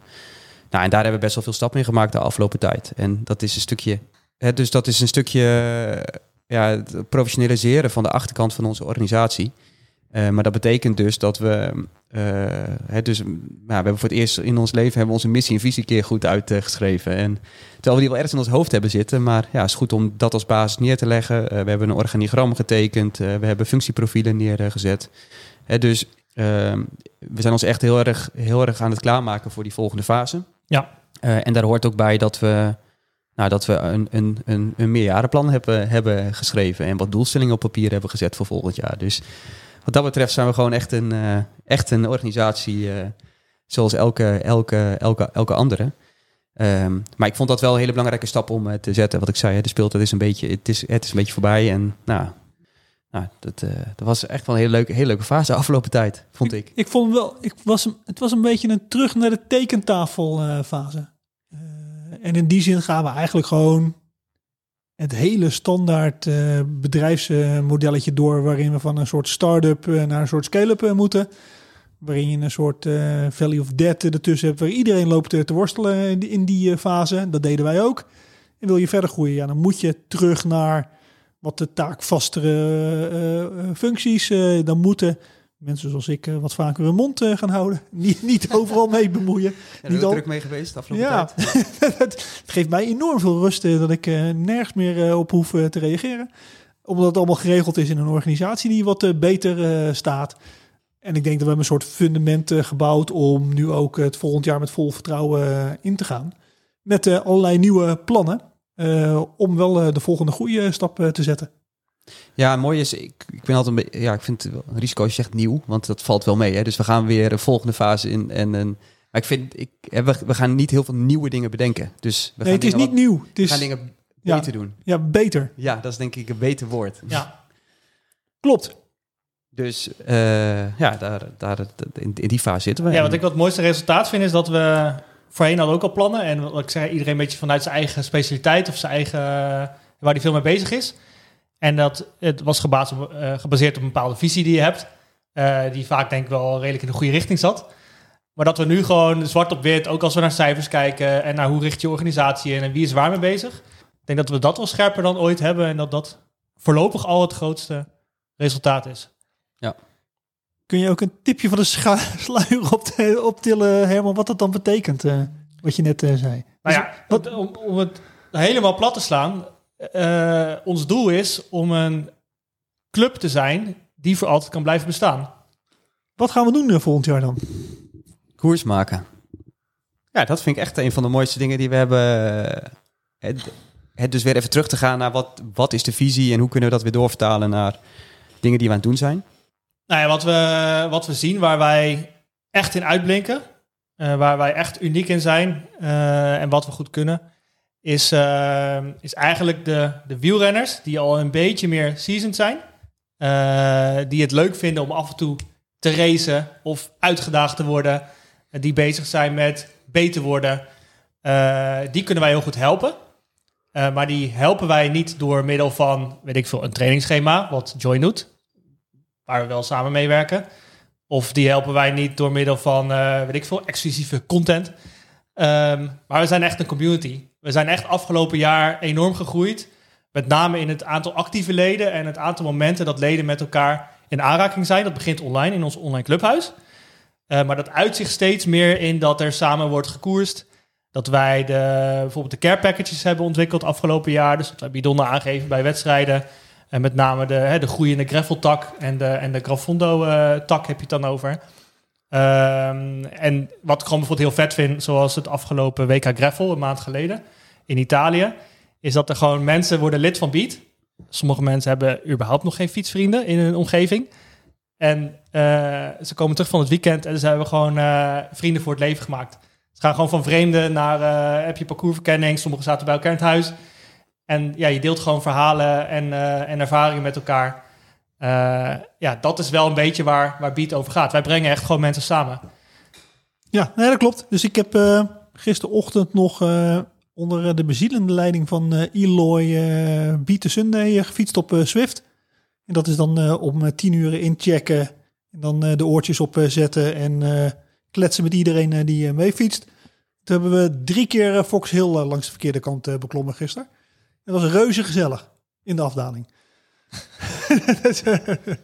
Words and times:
Nou, 0.70 0.84
en 0.84 0.90
daar 0.90 1.02
hebben 1.02 1.20
we 1.20 1.24
best 1.24 1.34
wel 1.34 1.44
veel 1.44 1.52
stappen 1.52 1.78
in 1.78 1.84
gemaakt 1.84 2.12
de 2.12 2.18
afgelopen 2.18 2.58
tijd. 2.58 2.92
En 2.96 3.20
dat 3.24 3.42
is 3.42 3.54
een 3.54 3.60
stukje, 3.60 3.98
hè, 4.38 4.52
dus 4.52 4.70
dat 4.70 4.86
is 4.86 5.00
een 5.00 5.08
stukje 5.08 5.40
ja, 6.46 6.68
het 6.68 7.08
professionaliseren 7.08 7.90
van 7.90 8.02
de 8.02 8.10
achterkant 8.10 8.54
van 8.54 8.64
onze 8.64 8.84
organisatie. 8.84 9.52
Maar 10.10 10.42
dat 10.42 10.52
betekent 10.52 10.96
dus 10.96 11.18
dat 11.18 11.38
we, 11.38 11.72
hè, 12.86 13.02
dus, 13.02 13.18
nou, 13.18 13.38
we 13.66 13.74
hebben 13.74 13.98
voor 13.98 14.08
het 14.08 14.18
eerst 14.18 14.38
in 14.38 14.58
ons 14.58 14.72
leven 14.72 14.90
hebben 14.90 15.06
we 15.06 15.12
onze 15.12 15.28
missie 15.28 15.54
en 15.54 15.60
visie 15.60 15.84
keer 15.84 16.04
goed 16.04 16.26
uitgeschreven. 16.26 17.14
En 17.14 17.38
terwijl 17.74 17.94
we 17.94 18.00
die 18.00 18.08
wel 18.08 18.16
ergens 18.16 18.32
in 18.32 18.38
ons 18.38 18.48
hoofd 18.48 18.72
hebben 18.72 18.90
zitten, 18.90 19.22
maar 19.22 19.48
ja, 19.52 19.60
het 19.60 19.68
is 19.68 19.74
goed 19.74 19.92
om 19.92 20.12
dat 20.16 20.32
als 20.32 20.46
basis 20.46 20.78
neer 20.78 20.96
te 20.96 21.06
leggen. 21.06 21.50
Eh, 21.50 21.62
we 21.62 21.70
hebben 21.70 21.88
een 21.88 21.96
organigram 21.96 22.54
getekend, 22.54 23.20
eh, 23.20 23.34
we 23.34 23.46
hebben 23.46 23.66
functieprofielen 23.66 24.36
neergezet. 24.36 25.10
Hè, 25.64 25.78
dus 25.78 26.06
ehm, 26.34 26.82
we 27.18 27.40
zijn 27.40 27.52
ons 27.52 27.62
echt 27.62 27.82
heel 27.82 27.98
erg, 27.98 28.30
heel 28.34 28.66
erg 28.66 28.80
aan 28.80 28.90
het 28.90 29.00
klaarmaken 29.00 29.50
voor 29.50 29.62
die 29.62 29.74
volgende 29.74 30.02
fase. 30.02 30.42
Ja. 30.66 30.90
Eh, 31.20 31.46
en 31.46 31.52
daar 31.52 31.64
hoort 31.64 31.86
ook 31.86 31.96
bij 31.96 32.18
dat 32.18 32.38
we, 32.38 32.74
nou, 33.34 33.48
dat 33.48 33.66
we 33.66 33.76
een, 33.76 34.08
een, 34.10 34.38
een, 34.44 34.74
een 34.76 34.90
meerjarenplan 34.90 35.50
hebben, 35.50 35.88
hebben 35.88 36.34
geschreven 36.34 36.86
en 36.86 36.96
wat 36.96 37.12
doelstellingen 37.12 37.54
op 37.54 37.60
papier 37.60 37.90
hebben 37.90 38.10
gezet 38.10 38.36
voor 38.36 38.46
volgend 38.46 38.76
jaar. 38.76 38.98
Dus 38.98 39.22
wat 39.88 39.96
dat 39.96 40.06
betreft 40.06 40.32
zijn 40.32 40.46
we 40.46 40.52
gewoon 40.52 40.72
echt 40.72 40.92
een, 40.92 41.12
eh, 41.12 41.36
echt 41.64 41.90
een 41.90 42.08
organisatie 42.08 42.92
eh, 42.92 43.06
zoals 43.66 43.92
elke, 43.92 44.30
elke, 44.38 44.96
elke, 44.98 45.30
elke 45.32 45.54
andere. 45.54 45.92
Ehm, 46.54 46.98
maar 47.16 47.28
ik 47.28 47.36
vond 47.36 47.48
dat 47.48 47.60
wel 47.60 47.72
een 47.72 47.78
hele 47.78 47.90
belangrijke 47.90 48.26
stap 48.26 48.50
om 48.50 48.68
eh, 48.70 48.74
te 48.74 48.92
zetten. 48.92 49.20
Wat 49.20 49.28
ik 49.28 49.36
zei, 49.36 49.54
hè, 49.54 49.60
de 49.60 49.68
speeltijd 49.68 50.02
is 50.02 50.12
een 50.12 50.18
beetje, 50.18 50.48
het 50.48 50.68
is, 50.68 50.88
het 50.88 51.04
is 51.04 51.10
een 51.10 51.16
beetje 51.16 51.32
voorbij. 51.32 51.70
En 51.72 51.96
nou, 52.04 52.28
nou 53.10 53.26
dat, 53.38 53.60
dat 53.96 54.06
was 54.06 54.26
echt 54.26 54.46
wel 54.46 54.54
een 54.54 54.60
hele 54.60 54.72
leuke, 54.76 54.92
hele 54.92 55.06
leuke 55.06 55.22
fase 55.22 55.52
de 55.52 55.58
afgelopen 55.58 55.90
tijd, 55.90 56.24
vond 56.32 56.52
ik. 56.52 56.72
Ik 56.74 56.88
vond 56.88 57.12
wel, 57.12 57.36
ik 57.40 57.54
was, 57.64 57.84
een- 57.84 57.96
het 58.04 58.18
was 58.18 58.32
een 58.32 58.42
beetje 58.42 58.68
een 58.68 58.88
terug 58.88 59.14
naar 59.14 59.30
de 59.30 59.40
tekentafelfase. 59.48 61.08
Eh 61.50 61.58
en 62.22 62.34
in 62.34 62.46
die 62.46 62.62
zin 62.62 62.82
gaan 62.82 63.04
we 63.04 63.10
eigenlijk 63.10 63.46
gewoon 63.46 63.94
het 64.98 65.14
hele 65.14 65.50
standaard 65.50 66.26
eh, 66.26 66.60
bedrijfsmodelletje 66.66 68.12
door, 68.12 68.42
waarin 68.42 68.72
we 68.72 68.78
van 68.78 68.96
een 68.96 69.06
soort 69.06 69.28
start-up 69.28 69.88
eh, 69.88 70.04
naar 70.04 70.20
een 70.20 70.28
soort 70.28 70.44
scale-up 70.44 70.82
eh, 70.82 70.92
moeten. 70.92 71.28
Waarin 71.98 72.30
je 72.30 72.38
een 72.38 72.50
soort 72.50 72.88
value 73.28 73.60
of 73.60 73.72
debt 73.72 74.04
ertussen 74.04 74.48
hebt, 74.48 74.60
waar 74.60 74.68
iedereen 74.68 75.06
loopt 75.06 75.46
te 75.46 75.52
worstelen 75.52 76.20
in 76.20 76.44
die, 76.44 76.76
fase. 76.76 77.30
Dat 77.30 77.42
deden 77.42 77.64
wij 77.64 77.82
ook. 77.82 78.08
En 78.58 78.66
wil 78.66 78.76
je 78.76 78.88
verder 78.88 79.10
groeien, 79.10 79.46
dan 79.46 79.56
moet 79.56 79.80
je 79.80 79.96
terug 80.08 80.44
naar 80.44 80.90
wat 81.38 81.58
de 81.58 81.72
taakvastere 81.72 83.72
functies. 83.74 84.28
dan 84.64 84.80
moeten 84.80 85.18
mensen 85.58 85.90
zoals 85.90 86.08
ik 86.08 86.26
eh, 86.26 86.36
wat 86.36 86.54
vaker 86.54 86.84
hun 86.84 86.94
mond 86.94 87.20
eh, 87.22 87.36
gaan 87.36 87.48
houden. 87.50 87.80
Niet, 87.90 88.22
niet 88.22 88.52
overal 88.52 88.86
mee 88.86 89.10
bemoeien. 89.10 89.54
En 89.82 89.92
Niet 89.92 90.02
al- 90.04 90.10
druk 90.10 90.26
mee 90.26 90.40
geweest 90.40 90.72
de 90.72 90.78
afgelopen 90.78 91.08
Ja, 91.08 91.24
tijd. 91.24 91.74
het 91.98 92.42
geeft 92.46 92.68
mij 92.68 92.86
enorm 92.86 93.20
veel 93.20 93.40
rust 93.40 93.64
eh, 93.64 93.78
dat 93.78 93.90
ik 93.90 94.06
nergens 94.34 94.72
meer 94.72 95.16
op 95.16 95.30
hoef 95.30 95.50
te 95.50 95.78
reageren. 95.78 96.30
Omdat 96.84 97.06
het 97.06 97.16
allemaal 97.16 97.34
geregeld 97.34 97.76
is 97.76 97.90
in 97.90 97.98
een 97.98 98.06
organisatie 98.06 98.70
die 98.70 98.84
wat 98.84 99.20
beter 99.20 99.94
staat. 99.96 100.36
En 101.00 101.14
ik 101.14 101.24
denk 101.24 101.38
dat 101.38 101.48
we 101.48 101.54
hebben 101.54 101.58
een 101.58 101.64
soort 101.64 101.84
fundament 101.84 102.52
gebouwd 102.54 103.10
om 103.10 103.54
nu 103.54 103.70
ook 103.70 103.96
het 103.96 104.16
volgend 104.16 104.44
jaar 104.44 104.60
met 104.60 104.70
vol 104.70 104.90
vertrouwen 104.90 105.76
in 105.80 105.96
te 105.96 106.04
gaan. 106.04 106.30
Met 106.82 107.06
allerlei 107.24 107.58
nieuwe 107.58 107.96
plannen 107.96 108.40
om 109.36 109.56
wel 109.56 109.92
de 109.92 110.00
volgende 110.00 110.32
goede 110.32 110.72
stap 110.72 110.96
te 111.12 111.22
zetten. 111.22 111.50
Ja, 112.34 112.56
mooi 112.56 112.80
is, 112.80 112.92
ik, 112.92 113.24
ik 113.32 113.42
ben 113.42 113.56
altijd 113.56 113.76
een 113.76 113.84
beetje, 113.84 114.00
ja, 114.00 114.12
ik 114.12 114.20
vind 114.22 114.42
het 114.42 114.52
wel 114.52 114.64
een 114.68 114.78
risico 114.78 115.02
als 115.02 115.16
je 115.16 115.22
zegt 115.22 115.34
nieuw, 115.34 115.62
want 115.66 115.86
dat 115.86 116.02
valt 116.02 116.24
wel 116.24 116.36
mee. 116.36 116.54
Hè? 116.54 116.62
Dus 116.62 116.76
we 116.76 116.84
gaan 116.84 117.06
weer 117.06 117.32
een 117.32 117.38
volgende 117.38 117.72
fase 117.72 118.10
in. 118.10 118.30
En, 118.30 118.54
en, 118.54 118.66
maar 119.10 119.20
ik 119.20 119.24
vind, 119.24 119.60
ik, 119.60 119.70
we, 119.80 120.14
we 120.26 120.34
gaan 120.34 120.54
niet 120.54 120.70
heel 120.70 120.84
veel 120.84 120.94
nieuwe 120.94 121.28
dingen 121.28 121.50
bedenken. 121.50 121.92
Dus 122.00 122.32
we 122.36 122.44
Nee, 122.44 122.52
het 122.52 122.64
is 122.64 122.74
niet 122.74 122.86
wat- 122.86 122.94
nieuw. 122.94 123.18
Het 123.28 123.38
we 123.38 123.46
gaan 123.46 123.58
dingen 123.58 123.92
Ja. 124.22 124.36
beter 124.36 124.52
doen. 124.52 124.74
ja, 124.84 124.98
beter. 124.98 125.52
Ja, 125.56 125.76
dat 125.76 125.92
is 125.92 125.98
denk 125.98 126.16
ik 126.16 126.28
een 126.28 126.38
beter 126.38 126.66
woord. 126.68 127.00
Ja, 127.06 127.44
Klopt. 128.40 128.76
Dus 129.50 129.96
eh, 129.96 130.78
ja, 130.78 130.96
daar, 130.96 131.22
daar, 131.38 131.58
in, 131.92 132.12
in 132.14 132.28
die 132.28 132.38
fase 132.38 132.60
zitten 132.60 132.84
we. 132.84 132.90
ja 132.90 133.02
wat 133.02 133.12
ik 133.12 133.20
wat 133.20 133.30
het 133.30 133.38
mooiste 133.38 133.60
resultaat 133.62 134.08
vind 134.08 134.22
is 134.22 134.30
dat 134.30 134.48
we 134.48 134.94
voorheen 135.28 135.58
hadden 135.58 135.74
ook 135.76 135.82
al 135.82 135.92
plannen. 135.92 136.22
En 136.22 136.40
wat 136.50 136.62
ik 136.62 136.70
zei, 136.70 136.90
iedereen 136.90 137.12
een 137.12 137.18
beetje 137.18 137.38
vanuit 137.38 137.62
zijn 137.62 137.74
eigen 137.74 138.04
specialiteit 138.04 138.68
of 138.68 138.76
zijn 138.76 138.92
eigen, 138.92 139.20
waar 139.98 140.12
hij 140.12 140.20
veel 140.20 140.32
mee 140.32 140.40
bezig 140.40 140.70
is. 140.70 140.94
En 141.58 141.76
dat 141.76 142.06
het 142.18 142.42
was 142.42 142.60
gebaseerd 142.60 143.00
op, 143.00 143.12
eh, 143.12 143.38
gebaseerd 143.38 143.76
op 143.76 143.82
een 143.82 143.92
bepaalde 143.92 144.16
visie 144.16 144.44
die 144.44 144.54
je 144.54 144.60
hebt. 144.60 144.86
eh, 145.32 145.72
die 145.72 145.86
vaak 145.86 146.10
denk 146.10 146.22
ik 146.24 146.28
wel 146.28 146.58
redelijk 146.60 146.82
in 146.82 146.88
de 146.88 146.94
goede 146.96 147.12
richting 147.12 147.38
zat. 147.38 147.66
Maar 148.32 148.44
dat 148.44 148.58
we 148.58 148.64
nu 148.64 148.84
gewoon 148.84 149.26
zwart 149.26 149.52
op 149.52 149.62
wit, 149.62 149.88
ook 149.88 150.02
als 150.02 150.14
we 150.14 150.20
naar 150.20 150.30
cijfers 150.30 150.68
kijken 150.68 151.22
en 151.22 151.34
naar 151.34 151.48
hoe 151.48 151.60
richt 151.60 151.80
je 151.80 151.88
organisatie 151.88 152.52
in 152.54 152.62
en 152.62 152.72
wie 152.72 152.84
is 152.84 152.92
waar 152.92 153.10
mee 153.10 153.18
bezig. 153.18 153.54
Ik 153.90 154.04
denk 154.04 154.18
dat 154.18 154.28
we 154.28 154.38
dat 154.38 154.56
wel 154.56 154.66
scherper 154.66 155.02
dan 155.02 155.16
ooit 155.18 155.38
hebben 155.38 155.66
en 155.66 155.76
dat 155.76 155.90
dat 155.90 156.18
voorlopig 156.56 157.06
al 157.06 157.20
het 157.20 157.32
grootste 157.32 157.86
resultaat 158.36 158.86
is. 158.86 159.08
Kun 160.66 160.78
je 160.78 160.90
ook 160.90 161.00
een 161.00 161.12
tipje 161.22 161.48
van 161.48 161.58
de 161.58 161.64
sluier 162.18 162.72
op 162.72 162.82
optillen, 163.22 163.88
Herman, 163.88 164.14
wat 164.14 164.26
dat 164.26 164.38
dan 164.38 164.50
betekent? 164.50 165.04
eh, 165.04 165.20
wat 165.60 165.76
je 165.76 165.82
net 165.82 166.02
eh, 166.02 166.14
zei. 166.14 166.44
Nou 166.62 166.76
ja, 166.76 166.90
wat- 167.08 167.34
om, 167.34 167.50
om 167.66 167.76
het 167.78 168.00
helemaal 168.30 168.74
plat 168.74 168.94
te 168.94 169.00
slaan. 169.00 169.44
Eh, 169.78 170.52
ons 170.64 170.86
doel 170.86 171.08
is 171.08 171.48
om 171.48 171.70
een 171.70 172.10
club 172.90 173.14
te 173.14 173.28
zijn 173.28 173.76
die 173.94 174.18
voor 174.18 174.28
altijd 174.28 174.50
kan 174.50 174.62
blijven 174.62 174.86
bestaan. 174.86 175.32
Wat 176.14 176.30
gaan 176.30 176.46
we 176.46 176.52
doen 176.52 176.70
eh, 176.70 176.78
volgend 176.78 177.04
jaar 177.04 177.20
dan? 177.20 177.38
Koers 178.36 178.62
maken. 178.62 179.06
Ja, 180.12 180.24
dat 180.24 180.42
vind 180.42 180.56
ik 180.56 180.62
echt 180.62 180.78
een 180.78 180.92
van 180.92 181.02
de 181.02 181.08
mooiste 181.08 181.38
dingen 181.38 181.58
die 181.58 181.68
we 181.68 181.74
hebben. 181.74 181.98
Het, 183.18 183.52
het 183.94 184.12
dus 184.12 184.22
weer 184.22 184.36
even 184.36 184.50
terug 184.50 184.68
te 184.68 184.76
gaan 184.76 184.98
naar 184.98 185.10
wat, 185.10 185.42
wat 185.54 185.72
is 185.72 185.82
de 185.82 185.92
visie 185.92 186.32
en 186.32 186.40
hoe 186.40 186.48
kunnen 186.48 186.68
we 186.68 186.74
dat 186.74 186.84
weer 186.84 186.92
doorvertalen 186.92 187.50
naar 187.50 187.78
dingen 188.40 188.58
die 188.58 188.68
we 188.68 188.74
aan 188.74 188.80
het 188.80 188.88
doen 188.88 188.96
zijn. 188.96 189.24
Nou 189.86 190.00
ja, 190.00 190.08
wat 190.08 190.22
we, 190.22 190.86
wat 190.90 191.06
we 191.06 191.14
zien 191.14 191.38
waar 191.38 191.58
wij 191.58 192.12
echt 192.50 192.74
in 192.74 192.84
uitblinken, 192.84 193.42
eh, 193.96 194.16
waar 194.16 194.38
wij 194.38 194.52
echt 194.52 194.82
uniek 194.82 195.08
in 195.08 195.20
zijn 195.20 195.66
eh, 195.80 196.42
en 196.42 196.48
wat 196.48 196.66
we 196.66 196.72
goed 196.72 196.90
kunnen, 196.90 197.20
is, 197.88 198.12
eh, 198.12 198.84
is 199.00 199.14
eigenlijk 199.14 199.64
de, 199.64 199.92
de 200.06 200.18
wielrenners 200.18 200.80
die 200.82 200.98
al 200.98 201.20
een 201.20 201.30
beetje 201.30 201.68
meer 201.68 201.92
seasoned 201.96 202.36
zijn. 202.36 202.58
eh, 203.16 203.98
die 204.08 204.22
het 204.22 204.32
leuk 204.32 204.56
vinden 204.56 204.82
om 204.82 204.90
af 204.90 205.10
en 205.10 205.16
toe 205.16 205.36
te 205.78 205.94
racen 205.94 206.48
of 206.62 206.90
uitgedaagd 206.98 207.56
te 207.56 207.64
worden. 207.64 208.02
en 208.50 208.60
die 208.60 208.72
bezig 208.72 209.06
zijn 209.06 209.34
met 209.34 209.68
beter 209.86 210.22
worden. 210.22 210.66
Eh, 211.20 211.78
die 211.90 212.02
kunnen 212.02 212.22
wij 212.22 212.32
heel 212.32 212.42
goed 212.42 212.54
helpen. 212.54 212.94
Maar 213.72 214.06
die 214.06 214.30
helpen 214.30 214.66
wij 214.66 214.88
niet 214.88 215.18
door 215.18 215.44
middel 215.44 215.70
van, 215.70 216.18
weet 216.22 216.36
ik 216.36 216.46
veel, 216.46 216.64
een 216.64 216.72
trainingsschema, 216.72 217.48
wat 217.50 217.74
Joy 217.78 217.98
doet 217.98 218.28
waar 219.24 219.40
we 219.40 219.46
wel 219.46 219.62
samen 219.62 219.92
meewerken. 219.92 220.44
Of 221.06 221.32
die 221.32 221.48
helpen 221.48 221.72
wij 221.72 221.90
niet 221.90 222.16
door 222.16 222.32
middel 222.32 222.56
van, 222.56 222.88
weet 223.26 223.34
ik 223.34 223.44
veel, 223.44 223.64
exclusieve 223.66 224.26
content. 224.26 224.72
Ehm, 225.38 225.86
maar 226.06 226.20
we 226.20 226.26
zijn 226.26 226.42
echt 226.42 226.60
een 226.60 226.66
community. 226.66 227.24
We 227.40 227.52
zijn 227.52 227.68
echt 227.68 227.86
afgelopen 227.86 228.38
jaar 228.38 228.78
enorm 228.80 229.14
gegroeid. 229.14 229.68
Met 230.12 230.26
name 230.26 230.60
in 230.60 230.68
het 230.68 230.84
aantal 230.84 231.12
actieve 231.12 231.52
leden 231.52 231.92
en 231.92 232.06
het 232.06 232.18
aantal 232.18 232.44
momenten 232.44 232.84
dat 232.84 232.98
leden 232.98 233.24
met 233.24 233.40
elkaar 233.40 233.90
in 234.08 234.22
aanraking 234.22 234.66
zijn. 234.66 234.84
Dat 234.84 234.94
begint 234.94 235.20
online 235.20 235.54
in 235.54 235.62
ons 235.62 235.76
online 235.76 236.02
clubhuis. 236.02 236.52
Eh, 237.26 237.44
maar 237.44 237.56
dat 237.56 237.70
uitzicht 237.70 238.10
steeds 238.10 238.46
meer 238.46 238.80
in 238.80 238.98
dat 238.98 239.20
er 239.20 239.32
samen 239.32 239.68
wordt 239.68 239.88
gekoerst. 239.88 240.46
Dat 240.90 241.06
wij 241.06 241.44
de, 241.44 241.98
bijvoorbeeld 242.00 242.30
de 242.30 242.48
care 242.48 242.58
packages 242.58 243.02
hebben 243.02 243.24
ontwikkeld 243.24 243.64
afgelopen 243.64 244.12
jaar. 244.12 244.36
Dus 244.36 244.48
dat 244.48 244.60
wij 244.60 244.70
bidonnen 244.70 245.06
aangeven 245.06 245.48
bij 245.48 245.62
wedstrijden. 245.62 246.24
En 246.68 246.80
met 246.80 246.94
name 246.94 247.26
de, 247.26 247.34
hè, 247.34 247.58
de 247.58 247.66
groeiende 247.66 248.04
gravel-tak 248.04 248.72
en 248.78 248.98
de, 248.98 249.06
en 249.06 249.32
de 249.32 249.40
Graffondo-tak 249.40 250.66
heb 250.66 250.76
je 250.76 250.80
het 250.80 251.02
dan 251.02 251.04
over. 251.04 251.40
Ehm, 252.08 253.04
en 253.04 253.50
wat 253.62 253.80
ik 253.80 253.84
gewoon 253.84 253.98
bijvoorbeeld 253.98 254.18
heel 254.18 254.44
vet 254.44 254.54
vind, 254.54 254.82
zoals 254.82 255.14
het 255.14 255.28
afgelopen 255.28 255.86
WK 255.86 256.04
Gravel, 256.16 256.52
een 256.52 256.58
maand 256.58 256.80
geleden, 256.80 257.22
in 257.66 257.78
Italië, 257.78 258.32
is 258.80 258.92
dat 258.92 259.08
er 259.08 259.16
gewoon 259.16 259.44
mensen 259.44 259.78
worden 259.78 260.00
lid 260.00 260.18
van 260.18 260.30
Beat. 260.30 260.58
Sommige 261.08 261.42
mensen 261.42 261.70
hebben 261.70 262.10
überhaupt 262.10 262.44
nog 262.44 262.56
geen 262.56 262.68
fietsvrienden 262.68 263.26
in 263.26 263.38
hun 263.38 263.54
omgeving. 263.54 264.08
En 264.76 265.18
eh, 265.30 265.88
ze 266.02 266.14
komen 266.14 266.34
terug 266.34 266.50
van 266.50 266.60
het 266.60 266.68
weekend 266.68 267.06
en 267.06 267.18
ze 267.18 267.26
hebben 267.26 267.46
gewoon 267.46 267.78
eh, 267.78 268.18
vrienden 268.32 268.62
voor 268.62 268.72
het 268.72 268.82
leven 268.82 269.04
gemaakt. 269.04 269.38
Ze 269.72 269.80
gaan 269.80 269.94
gewoon 269.94 270.08
van 270.08 270.22
vreemden 270.22 270.72
naar, 270.72 271.00
eh, 271.00 271.46
heb 271.46 271.56
je 271.56 271.64
parcoursverkenning, 271.64 272.38
sommigen 272.38 272.64
zaten 272.64 272.84
bij 272.84 272.94
elkaar 272.94 273.12
in 273.12 273.18
het 273.18 273.26
huis. 273.26 273.52
En 274.24 274.52
ja, 274.56 274.68
je 274.68 274.80
deelt 274.80 274.98
gewoon 274.98 275.22
verhalen 275.22 275.88
en, 275.88 276.12
en 276.46 276.60
ervaringen 276.60 277.02
met 277.02 277.16
elkaar. 277.16 277.62
Eh, 278.18 278.74
ja, 278.98 279.18
dat 279.20 279.38
is 279.38 279.50
wel 279.50 279.66
een 279.66 279.74
beetje 279.74 280.02
waar, 280.02 280.36
waar 280.40 280.52
Beat 280.52 280.72
over 280.72 280.92
gaat. 280.92 281.12
Wij 281.12 281.22
brengen 281.22 281.50
echt 281.50 281.64
gewoon 281.64 281.80
mensen 281.80 282.02
samen. 282.02 282.40
Ja, 283.50 283.72
nee, 283.76 283.88
dat 283.88 283.98
klopt. 283.98 284.26
Dus 284.30 284.44
ik 284.44 284.56
heb 284.56 284.74
eh, 284.74 285.04
gisterochtend 285.32 286.14
nog 286.14 286.42
eh, 286.42 286.78
onder 287.14 287.56
de 287.56 287.64
bezielende 287.64 288.12
leiding 288.12 288.48
van 288.48 288.72
Eloy 288.92 289.56
eh 289.56 290.14
Beat 290.18 290.44
Sunday 290.48 291.02
gefietst 291.04 291.36
op 291.36 291.60
Swift. 291.62 292.02
En 292.66 292.74
dat 292.74 292.86
is 292.86 292.96
dan 292.96 293.38
om 293.38 293.74
tien 293.74 293.92
uur 293.92 294.20
inchecken 294.20 294.90
en 295.30 295.40
dan 295.40 295.60
de 295.60 295.86
oortjes 295.86 296.20
opzetten 296.20 296.94
en 296.94 297.22
kletsen 297.90 298.22
met 298.22 298.34
iedereen 298.34 298.86
die 298.86 299.08
eh, 299.08 299.14
meefietst. 299.14 299.64
Toen 300.24 300.40
hebben 300.40 300.62
we 300.62 300.84
drie 300.84 301.06
keer 301.06 301.44
Fox 301.44 301.70
Hill 301.70 301.86
langs 301.86 302.24
de 302.24 302.30
verkeerde 302.30 302.60
kant 302.60 302.98
beklommen 302.98 303.34
gisteren. 303.34 303.68
Dat 304.24 304.40
was 304.40 304.50
reuze 304.50 304.84
gezellig 304.84 305.30
in 305.62 305.76
de 305.76 305.82
afdaling. 305.82 306.26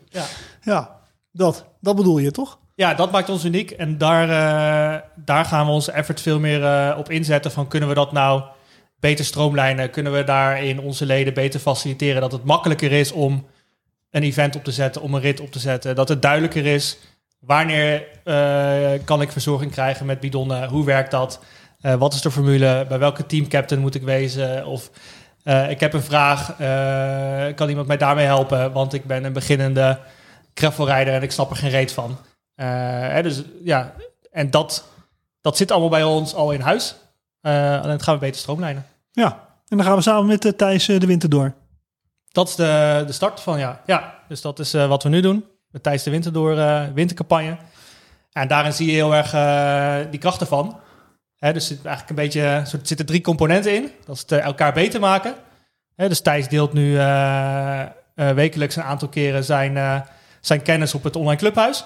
Ja. 0.08 0.24
ja, 0.62 1.00
dat, 1.32 1.64
dat 1.80 1.96
bedoel 1.96 2.18
je 2.18 2.30
toch? 2.30 2.58
Ja, 2.74 2.94
dat 2.94 3.12
maakt 3.12 3.28
ons 3.28 3.44
uniek. 3.44 3.70
En 3.70 3.98
daar, 3.98 4.28
eh, 4.28 5.00
daar 5.14 5.44
gaan 5.44 5.66
we 5.66 5.72
onze 5.72 5.92
effort 5.92 6.20
veel 6.20 6.40
meer 6.40 6.64
eh, 6.64 6.98
op 6.98 7.10
inzetten. 7.10 7.50
Van 7.50 7.68
kunnen 7.68 7.88
we 7.88 7.94
dat 7.94 8.12
nou 8.12 8.42
beter 9.00 9.24
stroomlijnen? 9.24 9.90
Kunnen 9.90 10.12
we 10.12 10.24
daarin 10.24 10.80
onze 10.80 11.06
leden 11.06 11.34
beter 11.34 11.60
faciliteren? 11.60 12.20
Dat 12.20 12.32
het 12.32 12.44
makkelijker 12.44 12.92
is 12.92 13.12
om 13.12 13.46
een 14.10 14.22
event 14.22 14.56
op 14.56 14.64
te 14.64 14.72
zetten, 14.72 15.02
om 15.02 15.14
een 15.14 15.20
rit 15.20 15.40
op 15.40 15.52
te 15.52 15.58
zetten. 15.58 15.94
Dat 15.94 16.08
het 16.08 16.22
duidelijker 16.22 16.66
is 16.66 16.98
wanneer 17.38 18.06
eh, 18.24 18.90
kan 19.04 19.22
ik 19.22 19.32
verzorging 19.32 19.70
krijgen 19.70 20.06
met 20.06 20.20
bidonnen? 20.20 20.68
Hoe 20.68 20.84
werkt 20.84 21.10
dat? 21.10 21.40
Wat 21.98 22.14
is 22.14 22.20
de 22.20 22.30
formule? 22.30 22.84
Bij 22.88 22.98
welke 22.98 23.26
teamcaptain 23.26 23.82
moet 23.82 23.94
ik 23.94 24.02
wezen? 24.02 24.66
Of 24.66 24.90
eh, 25.44 25.70
ik 25.70 25.80
heb 25.80 25.92
een 25.92 26.02
vraag, 26.02 26.54
eh, 26.58 27.54
kan 27.54 27.68
iemand 27.68 27.86
mij 27.86 27.96
daarmee 27.96 28.24
helpen? 28.24 28.72
Want 28.72 28.92
ik 28.92 29.04
ben 29.04 29.24
een 29.24 29.32
beginnende 29.32 29.98
gravelrijder 30.54 31.14
en 31.14 31.22
ik 31.22 31.32
snap 31.32 31.50
er 31.50 31.56
geen 31.56 31.70
reet 31.70 31.92
van. 31.92 32.18
Eh, 32.54 32.66
hè, 33.08 33.22
dus 33.22 33.42
ja, 33.64 33.94
en 34.30 34.50
dat, 34.50 34.84
dat 35.40 35.56
zit 35.56 35.70
allemaal 35.70 35.88
bij 35.88 36.02
ons 36.02 36.34
al 36.34 36.50
in 36.52 36.60
huis. 36.60 36.96
Alleen 37.42 37.90
het 37.90 38.02
gaan 38.02 38.14
we 38.14 38.20
beter 38.20 38.40
stroomlijnen. 38.40 38.86
Ja, 39.12 39.26
en 39.68 39.76
dan 39.76 39.86
gaan 39.86 39.96
we 39.96 40.02
samen 40.02 40.26
met 40.26 40.58
Thijs 40.58 40.86
de 40.86 41.06
winter 41.06 41.28
door. 41.28 41.54
Dat 42.28 42.48
is 42.48 42.54
de, 42.54 43.04
de 43.06 43.12
start 43.12 43.40
van, 43.40 43.58
ja. 43.58 43.80
Ja, 43.86 44.14
dus 44.28 44.40
dat 44.40 44.58
is 44.58 44.72
wat 44.72 45.02
we 45.02 45.08
nu 45.08 45.20
doen. 45.20 45.44
Met 45.70 45.82
tijdens 45.82 46.04
de 46.04 46.10
winter 46.10 46.32
door 46.32 46.56
wintercampagne. 46.94 47.56
En 48.32 48.48
daarin 48.48 48.72
zie 48.72 48.86
je 48.86 48.92
heel 48.92 49.14
erg 49.14 49.30
die 50.10 50.20
krachten 50.20 50.46
van. 50.46 50.80
Hè, 51.44 51.52
dus 51.52 51.66
zit 51.66 51.84
eigenlijk 51.84 52.08
een 52.08 52.24
beetje, 52.24 52.40
er 52.40 52.80
zitten 52.82 53.06
drie 53.06 53.20
componenten 53.20 53.74
in. 53.74 53.90
Dat 54.06 54.14
is 54.14 54.20
het 54.20 54.32
eh, 54.32 54.44
elkaar 54.44 54.72
beter 54.72 55.00
maken. 55.00 55.34
Hè, 55.96 56.08
dus 56.08 56.20
Thijs 56.20 56.48
deelt 56.48 56.72
nu 56.72 56.98
eh, 56.98 57.80
eh, 57.80 57.88
wekelijks 58.14 58.76
een 58.76 58.82
aantal 58.82 59.08
keren 59.08 59.44
zijn, 59.44 60.04
zijn 60.40 60.62
kennis 60.62 60.94
op 60.94 61.02
het 61.04 61.16
online 61.16 61.38
clubhuis. 61.38 61.84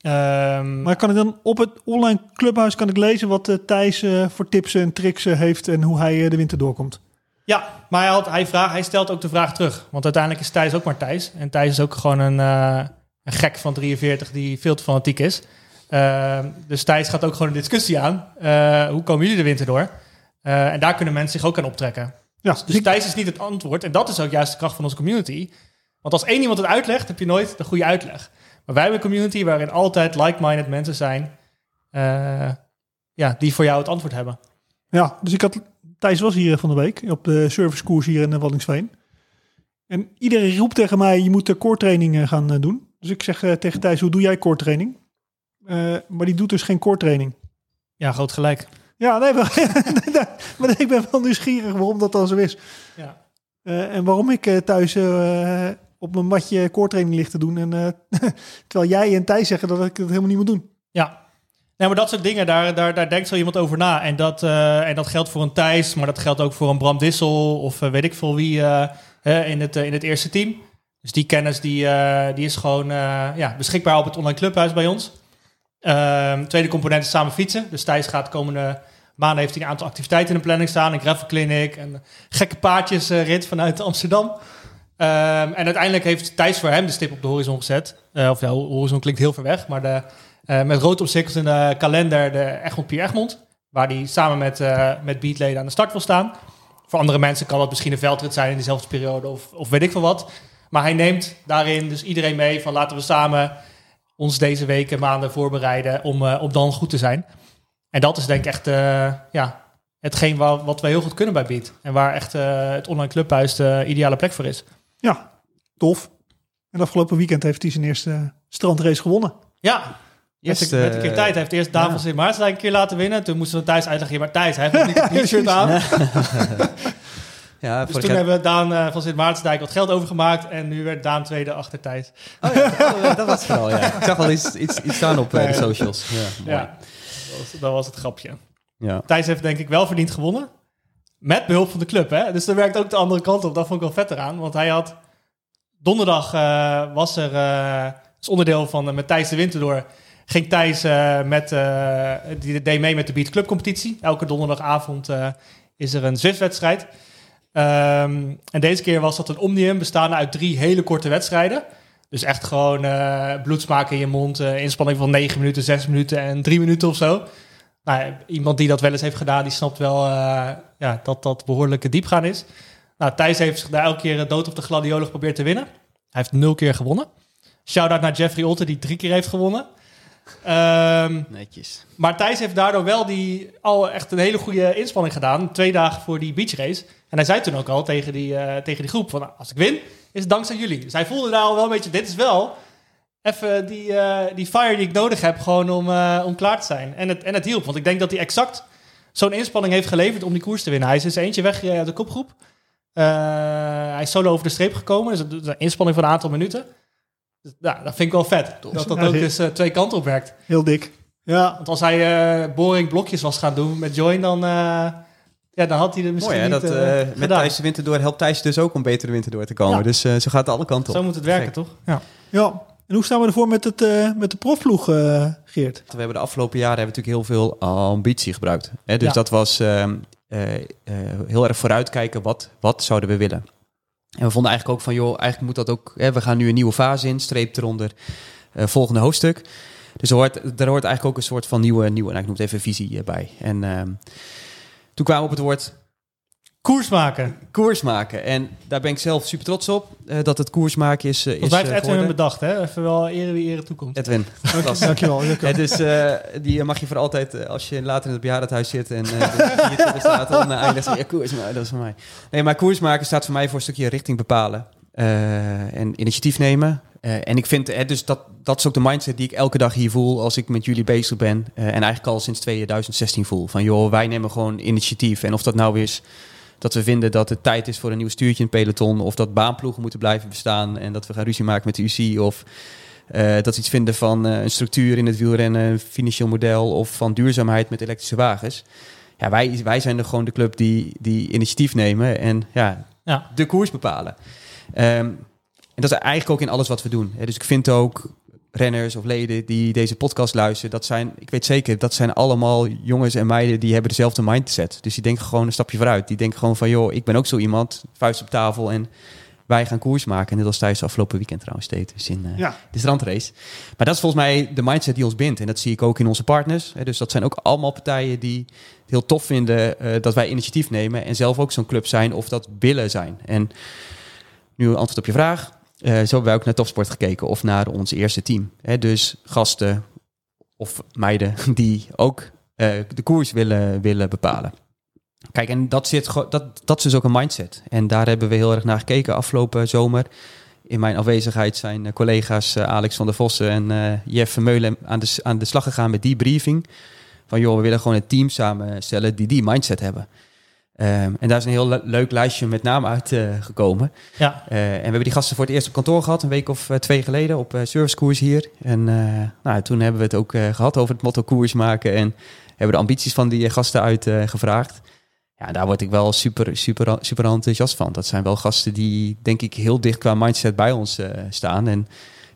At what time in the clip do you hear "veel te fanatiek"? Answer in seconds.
14.58-15.18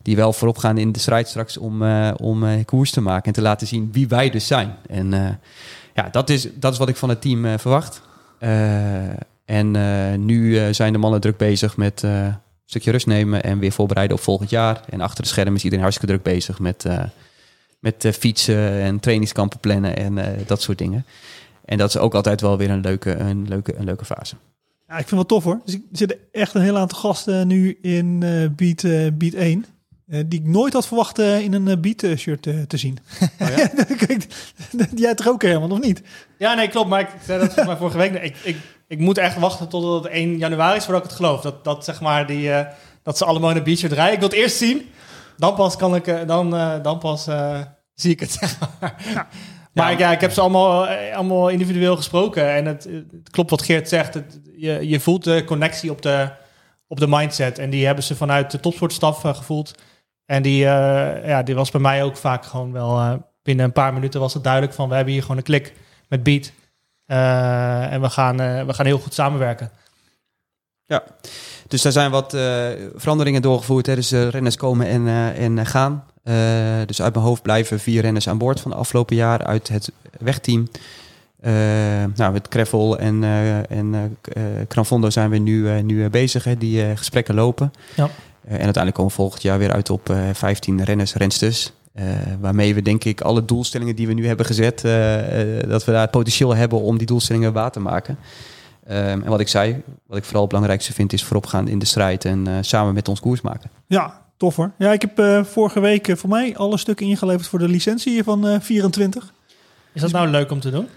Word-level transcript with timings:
die 0.03 0.17
wel 0.17 0.33
voorop 0.33 0.59
gaan 0.59 0.79
in 0.79 0.93
de 0.93 0.99
strijd 0.99 1.29
straks 1.29 1.57
om, 1.57 1.83
om 2.13 2.65
koers 2.65 2.91
te 2.91 3.01
maken 3.01 3.25
en 3.27 3.33
te 3.33 3.43
laten 3.43 3.67
zien 3.67 3.89
wie 3.93 4.09
wij 4.09 4.31
dus 4.31 4.47
zijn. 4.47 4.75
En 4.89 5.39
ja, 5.95 6.09
dat 6.11 6.31
is, 6.31 6.49
dat 6.55 6.73
is 6.73 6.79
wat 6.79 6.89
ik 6.89 6.97
van 6.97 7.09
het 7.09 7.21
team 7.21 7.59
verwacht. 7.59 8.01
Eh, 8.45 9.09
en 9.45 9.77
eh, 9.77 10.19
nu 10.19 10.59
eh, 10.59 10.73
zijn 10.73 10.93
de 10.93 10.99
mannen 10.99 11.21
druk 11.21 11.37
bezig 11.37 11.77
met 11.77 12.03
een 12.03 12.35
stukje 12.65 12.91
rust 12.91 13.07
nemen 13.07 13.43
en 13.43 13.59
weer 13.59 13.73
voorbereiden 13.73 14.17
op 14.17 14.23
volgend 14.23 14.51
jaar. 14.51 14.81
En 14.89 15.01
achter 15.01 15.23
de 15.23 15.29
schermen 15.29 15.55
is 15.55 15.63
iedereen 15.63 15.85
hartstikke 15.85 16.15
druk 16.15 16.35
bezig 16.35 16.59
met, 16.59 16.85
met 17.79 18.09
fietsen 18.19 18.71
en 18.71 19.01
trainingskampen 19.01 19.59
plannen 19.59 19.97
en 19.97 20.19
dat 20.47 20.63
soort 20.63 20.79
dingen. 20.79 21.05
En 21.65 21.79
dat 21.79 21.89
is 21.89 21.97
ook 21.97 22.15
altijd 22.15 22.41
wel 22.41 22.59
weer 22.59 22.71
een 22.71 22.81
leuke, 22.81 23.17
een 23.17 23.49
leuke, 23.49 23.77
een 23.77 23.85
leuke 23.85 24.05
fase. 24.05 24.37
Ja, 24.89 24.99
ik 24.99 25.09
vind 25.09 25.21
het 25.21 25.31
wel 25.31 25.41
tof 25.41 25.45
hoor. 25.45 25.61
Dus 25.65 25.75
er 25.75 25.81
zitten 25.93 26.19
echt 26.33 26.55
een 26.55 26.63
heel 26.63 26.79
aantal 26.79 26.99
gasten 26.99 27.47
nu 27.47 27.79
in 27.83 28.23
eh 28.23 28.49
beat, 28.57 29.19
beat 29.19 29.33
1. 29.33 29.65
Eh, 30.07 30.21
die 30.27 30.41
ik 30.41 30.47
nooit 30.47 30.73
had 30.73 30.87
verwacht 30.87 31.19
eh, 31.19 31.41
in 31.41 31.53
een 31.53 31.69
eh, 31.69 31.77
beat 31.77 32.19
shirt 32.19 32.47
eh, 32.47 32.63
te 32.63 32.77
zien. 32.77 32.99
Kijk, 33.97 34.27
jij 34.95 35.15
toch 35.15 35.29
ook 35.29 35.43
Herman, 35.43 35.73
of 35.73 35.81
niet? 35.81 36.03
Ja, 36.39 36.55
nee, 36.55 36.69
klopt. 36.69 36.89
Maar 36.89 37.01
ik 37.01 37.09
zei 37.25 37.39
dat 37.39 37.47
volgens 37.47 37.67
mij 37.67 37.77
vorige 37.77 37.99
week. 37.99 38.23
Ik, 38.23 38.37
ik, 38.43 38.57
ik 38.89 38.99
moet 38.99 39.19
echt 39.19 39.39
wachten 39.39 39.69
tot 39.69 40.05
het 40.05 40.13
1 40.13 40.39
januari 40.39 40.77
is 40.77 40.85
voordat 40.85 41.03
ik 41.03 41.09
het 41.09 41.19
geloof. 41.19 41.41
Dat, 41.41 41.65
dat, 41.65 41.85
zeg 41.85 42.01
maar 42.01 42.27
die, 42.27 42.53
eh, 42.53 42.67
dat 43.03 43.19
ze 43.19 43.25
allemaal 43.25 43.51
in 43.51 43.57
een 43.57 43.63
beatshirt 43.63 43.93
rijden. 43.93 44.15
Ik 44.15 44.21
wil 44.21 44.29
het 44.29 44.39
eerst 44.39 44.57
zien. 44.57 44.91
Dan 45.37 45.55
pas, 45.55 45.77
kan 45.77 45.95
ik, 45.95 46.27
dan, 46.27 46.51
dan 46.83 46.99
pas 46.99 47.27
eh, 47.27 47.61
zie 47.95 48.11
ik 48.11 48.21
het, 48.21 48.31
zeg 48.41 48.59
maar. 48.81 49.99
Ja, 49.99 50.13
ik 50.13 50.21
heb 50.21 50.33
ze 50.33 50.41
allemaal, 50.41 50.87
allemaal 50.87 51.49
individueel 51.49 51.97
gesproken. 51.97 52.55
En 52.55 52.67
het, 52.67 52.85
het 52.85 53.31
klopt 53.31 53.51
wat 53.51 53.63
Geert 53.63 53.89
zegt. 53.89 54.15
Het, 54.15 54.41
je, 54.57 54.89
je 54.89 55.01
voelt 55.01 55.25
de 55.25 55.45
connectie 55.45 55.91
op 55.91 56.03
de, 56.03 56.31
op 56.87 57.01
de 57.01 57.07
mindset. 57.09 57.59
En 57.59 57.71
die 57.71 57.87
hebben 57.87 58.05
ze 58.05 58.17
vanuit 58.17 58.51
de 58.51 58.61
topsportstaf 58.61 59.21
gevoeld. 59.21 59.75
En 60.27 60.43
die, 60.43 60.65
eh, 60.65 61.29
ja, 61.29 61.43
die 61.43 61.55
was 61.55 61.71
bij 61.71 61.81
mij 61.81 62.03
ook 62.03 62.17
vaak 62.17 62.45
gewoon 62.45 62.73
wel... 62.73 62.99
eh, 62.99 63.13
binnen 63.43 63.65
een 63.65 63.73
paar 63.73 63.93
minuten 63.93 64.21
was 64.21 64.35
het 64.35 64.45
duidelijk 64.45 64.73
van... 64.75 64.89
we 64.89 64.95
hebben 64.95 65.13
hier 65.13 65.23
gewoon 65.23 65.37
een 65.37 65.43
klik 65.43 65.73
met 66.09 66.23
Beat. 66.23 66.53
Eh, 67.07 67.93
en 67.93 68.01
we 68.01 68.11
gaan, 68.11 68.37
we 68.67 68.75
gaan 68.75 68.87
heel 68.87 68.99
goed 68.99 69.15
samenwerken. 69.15 69.71
Dus 71.69 71.83
daar 71.83 71.93
zijn 71.93 72.11
wat 72.11 72.37
veranderingen 72.95 73.43
doorgevoerd. 73.43 73.87
Hè. 73.87 73.95
Dus 73.95 74.13
eh, 74.13 74.29
renners 74.29 74.57
komen 74.57 74.87
en, 74.87 75.09
en 75.37 75.67
gaan. 75.67 76.05
Dus 76.87 77.03
uit 77.03 77.15
mijn 77.15 77.27
hoofd 77.27 77.43
blijven 77.43 77.81
vier 77.81 78.03
renners 78.03 78.29
aan 78.29 78.39
boord 78.39 78.61
van 78.61 78.71
de 78.71 78.77
afgelopen 78.77 79.17
jaar 79.17 79.45
uit 79.45 79.69
het 79.69 79.93
wegteam. 80.19 80.69
Nou, 82.15 82.33
met 82.33 82.49
Kreffel 82.49 82.99
en, 82.99 83.25
en 83.69 84.19
Cranfondo 84.69 85.11
zijn 85.11 85.31
we 85.31 85.39
nu, 85.39 85.83
nu 85.83 86.11
bezig. 86.11 86.45
Hè. 86.45 86.59
Die 86.59 86.97
gesprekken 86.97 87.35
lopen. 87.35 87.73
Ja. 87.97 88.11
Eh, 88.45 88.53
en 88.53 88.65
uiteindelijk 88.65 88.95
komen 88.95 89.11
we 89.11 89.17
volgend 89.17 89.43
jaar 89.43 89.59
weer 89.59 89.73
uit 89.73 89.91
op 89.91 90.11
eh 90.11 90.29
15 90.33 90.85
renners, 90.85 91.15
rensters. 91.15 91.73
Eh, 91.93 92.05
waarmee 92.41 92.75
we 92.75 92.83
denk 92.83 93.05
ik 93.05 93.21
alle 93.21 93.45
doelstellingen 93.45 93.97
die 93.97 94.07
we 94.07 94.13
nu 94.13 94.27
hebben 94.27 94.47
gezet, 94.47 94.85
eh, 94.85 95.59
eh, 95.61 95.69
dat 95.69 95.85
we 95.85 95.93
daar 95.93 96.01
het 96.01 96.11
potentieel 96.11 96.55
hebben 96.55 96.81
om 96.81 96.99
die 96.99 97.07
doelstellingen 97.07 97.53
waar 97.53 97.71
te 97.71 97.81
maken. 97.81 98.19
Ehm, 98.87 99.23
en 99.23 99.25
wat 99.25 99.41
ik 99.41 99.49
zei, 99.49 99.83
wat 100.07 100.17
ik 100.19 100.25
vooral 100.25 100.41
het 100.41 100.51
belangrijkste 100.51 100.93
vind, 100.93 101.13
is 101.13 101.25
vooropgaan 101.25 101.69
in 101.69 101.79
de 101.79 101.87
strijd 101.87 102.25
en 102.25 102.47
eh, 102.47 102.55
samen 102.61 102.95
met 102.95 103.09
ons 103.09 103.21
koers 103.21 103.41
maken. 103.41 103.71
Ja, 103.87 104.23
tof 104.37 104.57
hoor. 104.57 104.71
Ja, 104.79 104.93
ik 104.93 105.01
heb 105.01 105.19
eh, 105.19 105.45
vorige 105.45 105.81
week 105.81 106.09
eh, 106.09 106.17
voor 106.17 106.29
mij 106.29 106.57
alle 106.57 106.77
stukken 106.77 107.07
ingeleverd 107.07 107.47
voor 107.47 107.59
de 107.59 107.69
licentie 107.69 108.25
van 108.25 108.47
eh 108.47 108.61
24. 108.61 109.33
Is 109.93 110.01
dat 110.01 110.11
nou 110.13 110.29
leuk 110.29 110.51
om 110.51 110.61
te 110.61 110.71
doen? 110.71 110.89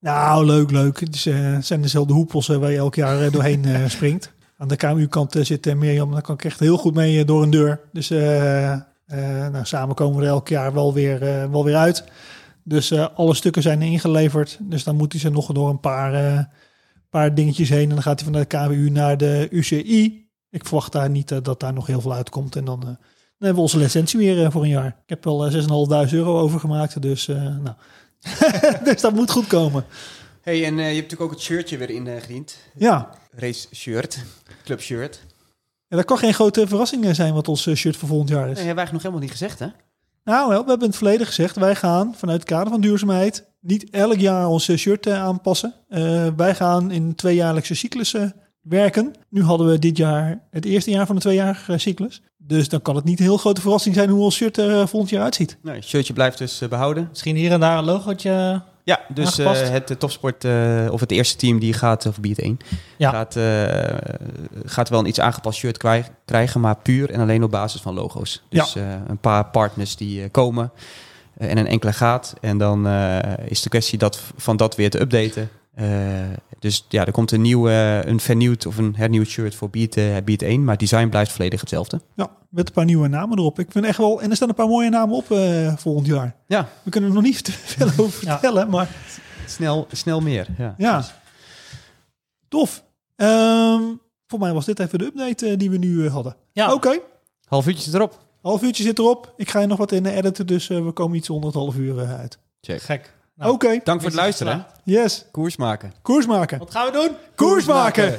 Nou, 0.00 0.46
leuk, 0.46 0.70
leuk. 0.70 1.00
Het 1.00 1.14
is, 1.14 1.26
eh, 1.26 1.34
het 1.52 1.66
zijn 1.66 1.82
dezelfde 1.82 2.12
hoepels 2.12 2.48
eh, 2.48 2.56
waar 2.56 2.70
je 2.70 2.76
elk 2.76 2.94
jaar 2.94 3.22
eh, 3.24 3.32
doorheen 3.32 3.64
eh, 3.64 3.88
springt. 3.88 4.32
Aan 4.60 4.68
de 4.68 4.76
KMU-kant 4.76 5.36
eh, 5.36 5.44
zit 5.44 5.66
eh, 5.66 5.74
Mirjam, 5.74 6.12
daar 6.12 6.22
kan 6.22 6.34
ik 6.34 6.44
echt 6.44 6.60
heel 6.60 6.76
goed 6.76 6.94
mee 6.94 7.20
eh, 7.20 7.26
door 7.26 7.42
een 7.42 7.50
deur. 7.50 7.80
Dus 7.92 8.08
nou, 9.48 9.64
samen 9.64 9.94
komen 9.94 10.18
we 10.18 10.22
er 10.22 10.28
elk 10.28 10.48
jaar 10.48 10.72
wel 10.72 10.94
weer, 10.94 11.18
wel 11.50 11.64
weer 11.64 11.76
uit. 11.76 12.04
Dus 12.64 12.92
alle 12.92 13.34
stukken 13.34 13.62
zijn 13.62 13.82
ingeleverd. 13.82 14.58
Dus 14.60 14.84
dan 14.84 14.96
moet 14.96 15.12
hij 15.12 15.20
ze 15.20 15.30
nog 15.30 15.52
door 15.52 15.68
een 15.68 15.80
paar, 15.80 16.48
paar 17.10 17.34
dingetjes 17.34 17.68
heen. 17.68 17.88
En 17.88 17.94
dan 17.94 18.02
gaat 18.02 18.20
hij 18.20 18.32
van 18.32 18.40
de 18.40 18.46
KWU 18.46 18.90
naar 18.90 19.16
de 19.16 19.48
UCI. 19.50 20.28
Ik 20.50 20.64
verwacht 20.64 20.92
daar 20.92 21.10
niet 21.10 21.44
dat 21.44 21.60
daar 21.60 21.72
nog 21.72 21.86
heel 21.86 22.00
veel 22.00 22.12
uitkomt. 22.12 22.56
En 22.56 22.64
dan, 22.64 22.80
dan 22.80 22.96
hebben 23.38 23.54
we 23.54 23.60
onze 23.60 23.78
licentie 23.78 24.18
weer 24.18 24.52
voor 24.52 24.62
een 24.62 24.68
jaar. 24.68 24.86
Ik 24.86 25.08
heb 25.08 25.24
wel 25.24 25.46
eh, 25.46 26.06
6.500 26.06 26.12
euro 26.12 26.38
overgemaakt. 26.38 27.02
Dus, 27.02 27.28
eh, 27.28 27.36
nou. 27.36 27.76
dus 28.84 29.00
dat 29.00 29.14
moet 29.14 29.30
goed 29.30 29.46
komen. 29.46 29.84
Hey, 30.42 30.64
en 30.64 30.76
je 30.76 30.82
hebt 30.82 30.94
natuurlijk 30.94 31.20
ook 31.20 31.30
het 31.30 31.40
shirtje 31.40 31.76
weer 31.76 31.90
ingediend. 31.90 32.56
Ja. 32.74 33.08
Race 33.30 33.68
shirt, 33.74 34.18
club 34.64 34.80
shirt. 34.80 35.20
Ja, 35.88 35.96
dat 35.96 36.04
kan 36.04 36.18
geen 36.18 36.34
grote 36.34 36.66
verrassing 36.66 37.14
zijn 37.14 37.34
wat 37.34 37.48
ons 37.48 37.66
eh, 37.66 37.74
shirt 37.74 37.96
voor 37.96 38.08
volgend 38.08 38.28
jaar 38.28 38.48
is. 38.48 38.56
Dat 38.56 38.64
hebben 38.64 38.84
wij 38.84 38.92
nog 38.92 39.02
helemaal 39.02 39.22
niet 39.22 39.30
gezegd, 39.30 39.58
hè? 39.58 39.66
Nou 40.24 40.48
wel, 40.48 40.62
we 40.62 40.68
hebben 40.68 40.80
in 40.80 40.86
het 40.86 40.96
verleden 40.96 41.26
gezegd, 41.26 41.56
wij 41.56 41.74
gaan 41.74 42.14
vanuit 42.16 42.40
het 42.40 42.48
kader 42.48 42.72
van 42.72 42.80
duurzaamheid 42.80 43.48
niet 43.60 43.90
elk 43.90 44.18
jaar 44.18 44.48
ons 44.48 44.68
eh, 44.68 44.76
shirt 44.76 45.06
eh, 45.06 45.22
aanpassen. 45.22 45.74
Eh, 45.88 46.26
wij 46.36 46.54
gaan 46.54 46.90
in 46.90 47.14
tweejaarlijkse 47.14 47.74
cyclussen 47.74 48.34
werken. 48.60 49.14
Nu 49.28 49.42
hadden 49.42 49.66
we 49.66 49.78
dit 49.78 49.96
jaar 49.96 50.46
het 50.50 50.64
eerste 50.64 50.90
jaar 50.90 51.06
van 51.06 51.14
de 51.14 51.20
tweejarige 51.20 51.78
cyclus. 51.78 52.22
Dus 52.36 52.68
dan 52.68 52.82
kan 52.82 52.96
het 52.96 53.04
niet 53.04 53.18
een 53.18 53.24
heel 53.24 53.36
grote 53.36 53.60
verrassing 53.60 53.94
zijn 53.94 54.08
hoe 54.08 54.22
ons 54.22 54.36
shirt 54.36 54.56
er 54.56 54.88
volgend 54.88 55.10
jaar 55.10 55.22
uitziet. 55.22 55.58
Het 55.62 55.84
shirtje 55.84 56.12
blijft 56.12 56.38
dus 56.38 56.60
eh, 56.60 56.68
behouden. 56.68 57.06
Misschien 57.10 57.36
hier 57.36 57.52
en 57.52 57.60
daar 57.60 57.78
een 57.78 57.84
logootje. 57.84 58.62
Ja, 58.84 59.00
dus 59.08 59.38
eh, 59.38 59.68
het 59.68 59.90
eh, 59.90 59.96
topsport, 59.96 60.44
eh, 60.44 60.88
of 60.90 61.00
het 61.00 61.10
eerste 61.10 61.36
team 61.36 61.58
die 61.58 61.72
gaat, 61.72 62.06
of 62.06 62.20
Beat 62.20 62.38
1, 62.38 62.58
Ja. 62.96 63.10
gaat, 63.10 63.38
gaat 64.64 64.88
wel 64.88 64.98
een 64.98 65.06
iets 65.06 65.20
aangepast 65.20 65.58
shirt 65.58 65.76
krijgen, 66.24 66.60
maar 66.60 66.76
puur 66.76 67.10
en 67.10 67.20
alleen 67.20 67.42
op 67.42 67.50
basis 67.50 67.80
van 67.80 67.94
logo's. 67.94 68.42
Dus 68.48 68.74
een 69.08 69.18
paar 69.20 69.44
partners 69.44 69.96
die 69.96 70.28
komen 70.28 70.72
en 71.38 71.58
een 71.58 71.66
enkele 71.66 71.92
gaat. 71.92 72.34
En 72.40 72.58
dan 72.58 72.86
is 73.44 73.62
de 73.62 73.68
kwestie 73.68 73.98
dat, 73.98 74.20
van 74.36 74.56
dat 74.56 74.76
weer 74.76 74.90
te 74.90 75.00
updaten. 75.00 75.50
Eh, 75.80 76.28
dus 76.58 76.84
ja, 76.88 77.04
er 77.06 77.12
komt 77.12 77.30
een 77.32 77.40
nieuw, 77.40 77.68
een 77.68 78.20
vernieuwd 78.20 78.66
of 78.66 78.76
een 78.76 78.94
hernieuwd 78.96 79.26
shirt 79.26 79.54
voor 79.54 79.70
Beat, 79.70 79.96
eh, 79.96 80.16
Beat 80.24 80.42
1, 80.42 80.60
maar 80.64 80.70
het 80.78 80.88
design 80.88 81.08
blijft 81.08 81.32
volledig 81.32 81.60
hetzelfde. 81.60 82.00
Ja, 82.16 82.30
met 82.48 82.66
een 82.68 82.74
paar 82.74 82.84
nieuwe 82.84 83.08
namen 83.08 83.38
erop. 83.38 83.58
Ik 83.58 83.72
vind 83.72 83.84
echt 83.84 83.98
wel, 83.98 84.22
en 84.22 84.30
er 84.30 84.36
staan 84.36 84.48
een 84.48 84.54
paar 84.54 84.68
mooie 84.68 84.90
namen 84.90 85.16
op 85.16 85.30
eh, 85.30 85.76
volgend 85.76 86.06
jaar. 86.06 86.34
Ja, 86.46 86.68
We 86.82 86.90
kunnen 86.90 87.08
er 87.10 87.14
nog 87.16 87.24
niet 87.24 87.44
te 87.44 87.52
veel 87.52 87.86
over 88.04 88.24
Ja. 88.24 88.30
vertellen, 88.32 88.70
maar 88.70 88.88
snel, 89.46 89.86
snel 89.92 90.20
meer. 90.20 90.46
Ja. 90.58 90.74
Ja, 90.78 91.04
tof. 92.48 92.84
Ehm, 93.16 93.82
voor 94.26 94.38
mij 94.38 94.52
was 94.52 94.64
dit 94.64 94.78
even 94.80 94.98
de 94.98 95.04
update 95.04 95.56
die 95.56 95.70
we 95.70 95.76
nu 95.76 96.08
hadden. 96.08 96.36
Ja, 96.52 96.72
Oké, 96.72 96.98
Half 97.48 97.66
uurtje 97.66 97.82
zit 97.82 97.94
erop. 97.94 98.18
half 98.42 98.62
uurtje 98.62 98.82
zit 98.82 98.98
erop. 98.98 99.32
Ik 99.36 99.50
ga 99.50 99.60
je 99.60 99.66
nog 99.66 99.78
wat 99.78 99.92
in 99.92 100.06
editen, 100.06 100.46
dus 100.46 100.66
we 100.66 100.90
komen 100.92 101.16
iets 101.16 101.30
onder 101.30 101.46
het 101.46 101.58
half 101.58 101.76
uur 101.76 102.06
uit. 102.06 102.38
Check. 102.60 102.82
gek. 102.82 103.14
Oké, 103.40 103.66
Nou, 103.66 103.80
Dank 103.84 104.00
voor 104.00 104.10
het 104.10 104.18
luisteren. 104.18 104.66
yes. 104.84 105.24
Koers 105.30 105.56
maken. 105.56 105.92
Koers 106.02 106.26
maken. 106.26 106.58
Wat 106.58 106.70
gaan 106.70 106.86
we 106.86 106.92
doen? 106.92 107.10
Koers 107.34 107.64
maken! 107.64 108.18